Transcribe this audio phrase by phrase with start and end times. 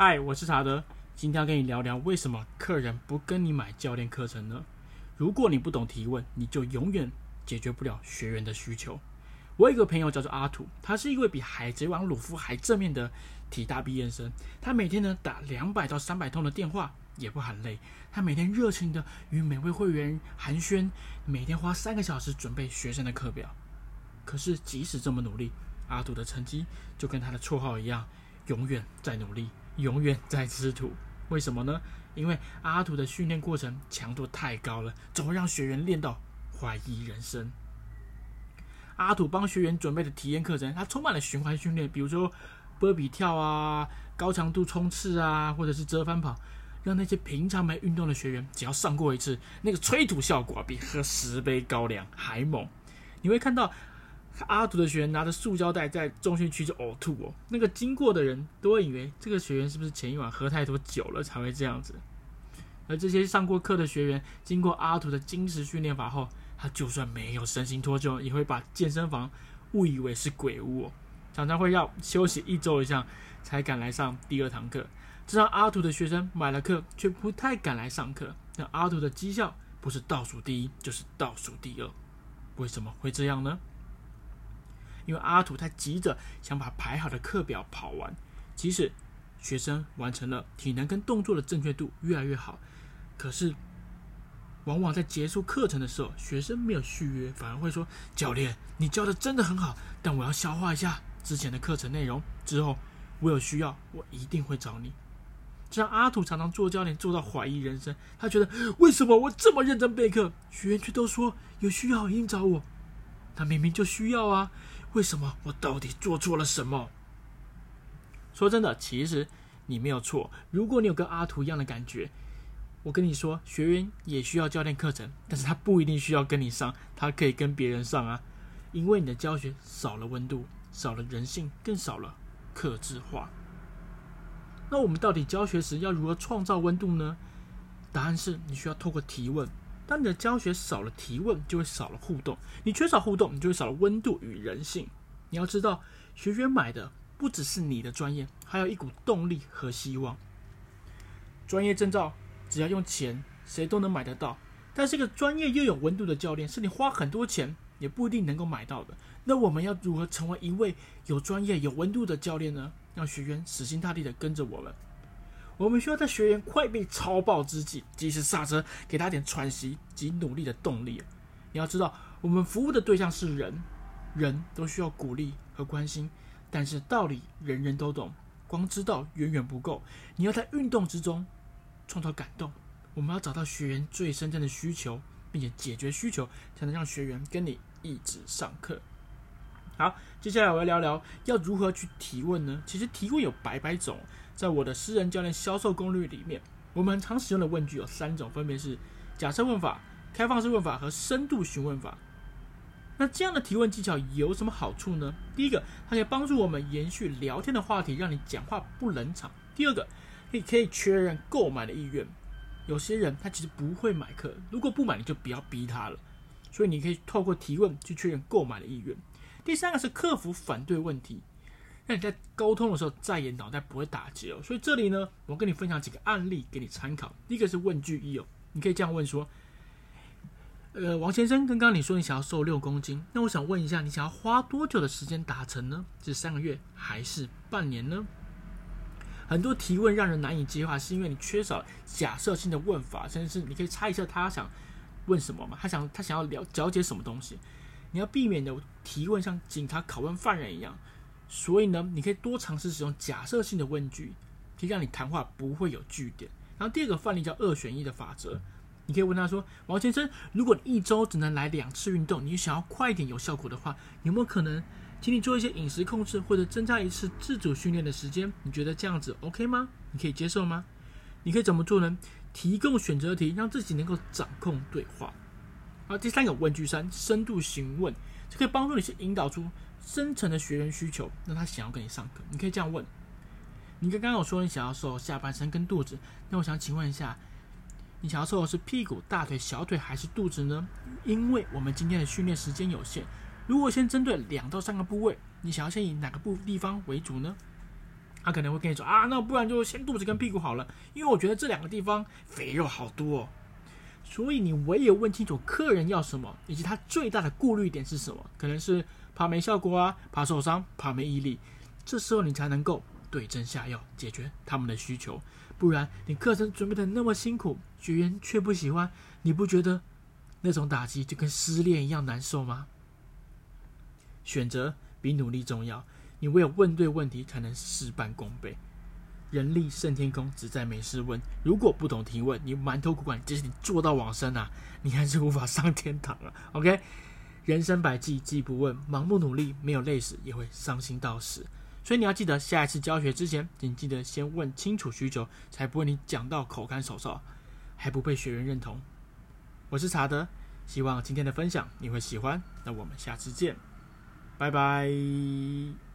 [0.00, 0.84] 嗨，我是查德，
[1.16, 4.64] 今天要跟你聊聊为什么客人不跟你买教练课程呢？
[5.16, 7.10] 如果你不懂提问，你就永远
[7.44, 9.00] 解决不了学员的需求。
[9.56, 13.10] 我有一个朋友叫做阿土，他是一位比海贼王鲁夫还正面的
[13.50, 14.30] 体大毕业生。
[14.60, 17.80] 他每天呢打两百到三百通的电话，也不喊累。
[18.12, 20.88] 他每天热情的与每位会员寒暄，
[21.26, 23.52] 每天花三个小时准备学生的课表。
[24.24, 25.50] 可是即使这么努力，
[25.88, 26.64] 阿土的成绩
[26.96, 28.06] 就跟他的绰号一样，
[28.46, 30.92] 永远在努力，永远在吃土。
[31.30, 31.80] 为什么呢？
[32.14, 36.20] 因为阿土的训练过程强度太高了，总会让学员练到
[36.52, 37.50] 怀疑人生。
[38.96, 42.32] 阿土帮学员准备的体验课程，它充满了循环训练，比如说
[42.80, 46.34] 波比跳啊、高强度冲刺啊，或者是折返跑，
[46.82, 52.66] 让那些平常没运动的学员，只要上过一次，那个催吐效果比喝十杯高粱还猛。
[53.22, 53.70] 你会看到
[54.46, 61.94] 阿土的学员拿着塑胶袋在重训区就呕吐哦，那个经过的人都会以为这个学员是不是前一晚喝太多酒了才会这样子。
[62.86, 69.30] 而这些上过课的学员，经过阿土的精实训练法后，他就算没有身形脱臼，也会把健身房
[69.72, 70.92] 误以为是鬼屋哦，
[71.34, 73.06] 常常会要休息一周以上
[73.42, 74.86] 才敢来上第二堂课。
[75.26, 78.34] 这让阿土的学生买了课却不太敢来上课。
[78.56, 81.90] 那阿土的绩效不是倒数第一，就是倒数第二。
[82.56, 83.58] 为什么会这样呢？
[85.08, 88.14] 因为阿土他急着想把排好的课表跑完，
[88.54, 88.92] 即使
[89.40, 92.60] 学生完成了，体能跟动作的正确度越来越好，
[93.16, 93.54] 可是。
[94.64, 102.20] 往往在结束课程的时候，学生没有续约，反而会说：“教练，你教的真的很好，但我要消化一下之前的课程内容。
[102.44, 102.76] 之后
[103.20, 104.92] 我有需要，我一定会找你。”
[105.70, 107.96] 这让阿土常常做教练做到怀疑人生。
[108.18, 112.62] 他觉得为什么我这么认真备课，学员却都说有需要一定找我？
[113.34, 114.50] 他明明就需要啊，
[114.94, 116.88] 为什么我到底做错了什么？
[118.34, 119.28] 说真的，其实
[119.66, 120.30] 你没有错。
[120.50, 122.10] 如果你有跟阿图一样的感觉。
[122.84, 128.22] 我跟你说，学员也需要教练课程，但是他不一定需要跟你上，他可以跟别人上啊。
[128.72, 132.14] 因为你的教学少了温度，少了人性，更少了
[132.54, 133.28] 克制化。
[134.70, 137.16] 那我们到底教学时要如何创造温度呢？
[137.92, 139.46] 答案是你需要透过提问。
[139.88, 142.36] 当你的教学少了提问，就会少了互动。
[142.62, 144.86] 你缺少互动，你就会少了温度与人性。
[145.30, 145.82] 你要知道，
[146.14, 150.16] 学员买的不只是你的专业，还有一股动力和希望。
[151.46, 152.12] 专业证照。
[152.50, 154.38] 只要用钱，谁都能买得到。
[154.72, 158.96] 但是，一个专业又有温度的教练，是你花很多钱也不一定能够买到的。
[159.24, 162.72] 那我们要如何成为一位有专业、有温度的教练呢？
[162.94, 164.72] 让学员死心塌地的跟着我们。
[165.58, 171.02] 我们需要在学员快被超爆之际，及时刹车，给他点喘息及努力的动力。
[171.52, 173.62] 你要知道，我们服务的对象是人，
[174.14, 176.08] 人都需要鼓励和关心。
[176.50, 178.10] 但是道理人人都懂，
[178.46, 179.82] 光知道远远不够。
[180.16, 181.26] 你要在运动之中。
[181.90, 182.52] 创造感动，
[182.92, 185.00] 我们要找到学员最深层的需求，
[185.32, 188.78] 并且解决需求，才能让学员跟你一直上课。
[189.78, 192.62] 好，接下来我要聊聊要如何去提问呢？
[192.66, 193.98] 其实提问有百百种，
[194.38, 196.40] 在我的私人教练销售攻略里面，
[196.72, 198.78] 我们常使用的问句有三种，分别是
[199.16, 199.80] 假设问法、
[200.14, 201.98] 开放式问法和深度询问法。
[202.98, 205.12] 那这样的提问技巧有什么好处呢？
[205.34, 209.28] 第一个，它可以帮助我们延续聊天的话题，让你讲话不冷场。
[209.56, 209.84] 第二个，
[210.30, 212.06] 可以可以确认购买的意愿，
[212.68, 215.98] 有些人他其实不会买课，如果不买你就不要逼他了，
[216.52, 218.96] 所以你可以透过提问去确认购买的意愿。
[219.44, 221.22] 第三个是克服反对问题，
[221.88, 224.40] 那你在沟通的时候再也脑袋不会打结哦。
[224.44, 227.12] 所以这里呢，我跟你分享几个案例给你参考。
[227.26, 229.26] 第一个是问句一哦，你可以这样问说：
[230.74, 235.86] 呃，王先生，刚刚你说你想要瘦六公斤，那我想问一下，你想要花多久的时间达成呢？
[236.04, 238.06] 是三个月还是半年呢？
[239.26, 244.48] 很多提问让人难以接话，是因为你缺少假设性的问法，甚至是你可以猜一下他想
[245.06, 245.58] 问什么嘛？
[245.60, 247.38] 他想他想要了了解什么东西？
[247.92, 248.54] 你要避免的
[248.84, 250.76] 提问像警察拷问犯人一样，
[251.28, 254.14] 所以呢，你可以多尝试使用假设性的问句，
[254.58, 256.30] 可以让你谈话不会有句点。
[256.58, 258.40] 然后第二个范例叫二选一的法则，
[258.86, 264.62] 你可以问他说：“王先生，如果一周只能来两次运动，你想要快一点有效果的话，有没有可能？”
[265.00, 269.68] 请你做一些饮食控制，或者增加一次自主训练的时间，你觉得这样子 OK 吗？
[269.92, 270.64] 你可以接受吗？
[271.22, 271.96] 你可以怎么做呢？
[272.32, 275.14] 提供选择题，让自己能够掌控对话。
[275.86, 277.94] 好，第三个问句三，深度询问，
[278.28, 279.44] 就可以帮助你去引导出
[279.80, 282.20] 深层的学员需求，让他想要跟你上课。
[282.30, 282.84] 你可以这样问：
[283.80, 285.98] 你刚刚有说你想要瘦下半身跟肚子，
[286.30, 287.16] 那我想请问一下，
[288.00, 290.68] 你想要瘦的是屁股、大腿、小腿还是肚子呢？
[291.04, 293.04] 因为我们今天的训练时间有限。
[293.46, 297.34] 如果先针对两到三个部位，你想要先以哪个部地方为主呢？
[298.22, 303.28] 他可能会跟你说啊，那不然就先肚子跟屁股好了，因为我觉得这两个地方肥肉好多哦。
[304.10, 308.84] 所以你唯有问清楚客人要什么，以及他最大的顾虑点是什么，可能是
[309.14, 311.38] 怕没效果啊，怕受伤，怕没毅力，
[311.84, 315.20] 这时候你才能够对症下药，解决他们的需求。
[315.58, 318.90] 不然你课程准备的那么辛苦，学员却不喜欢，
[319.22, 319.82] 你不觉得
[320.40, 322.66] 那种打击就跟失恋一样难受吗？
[324.24, 325.84] 选择比努力重要。
[326.20, 328.56] 你唯有问对问题，才能事半功倍。
[329.30, 331.20] 人力胜天工，只在没事问。
[331.42, 334.50] 如果不懂提问，你埋头苦干，即使你做到往生啊，
[334.82, 336.32] 你还是无法上天堂啊。
[336.52, 336.80] OK，
[337.44, 338.76] 人生百计，计不问。
[338.90, 341.46] 盲目努力，没有累死，也会伤心到死。
[341.84, 347.20] 所以你要记得，下一次教学之前，请记得先问清楚需求，才不会你讲到口干手燥，
[347.76, 348.80] 还不被学员认同。
[349.70, 350.26] 我是查德，
[350.66, 352.42] 希望今天的分享你会喜欢。
[352.64, 353.56] 那我们下次见，
[354.36, 355.87] 拜拜。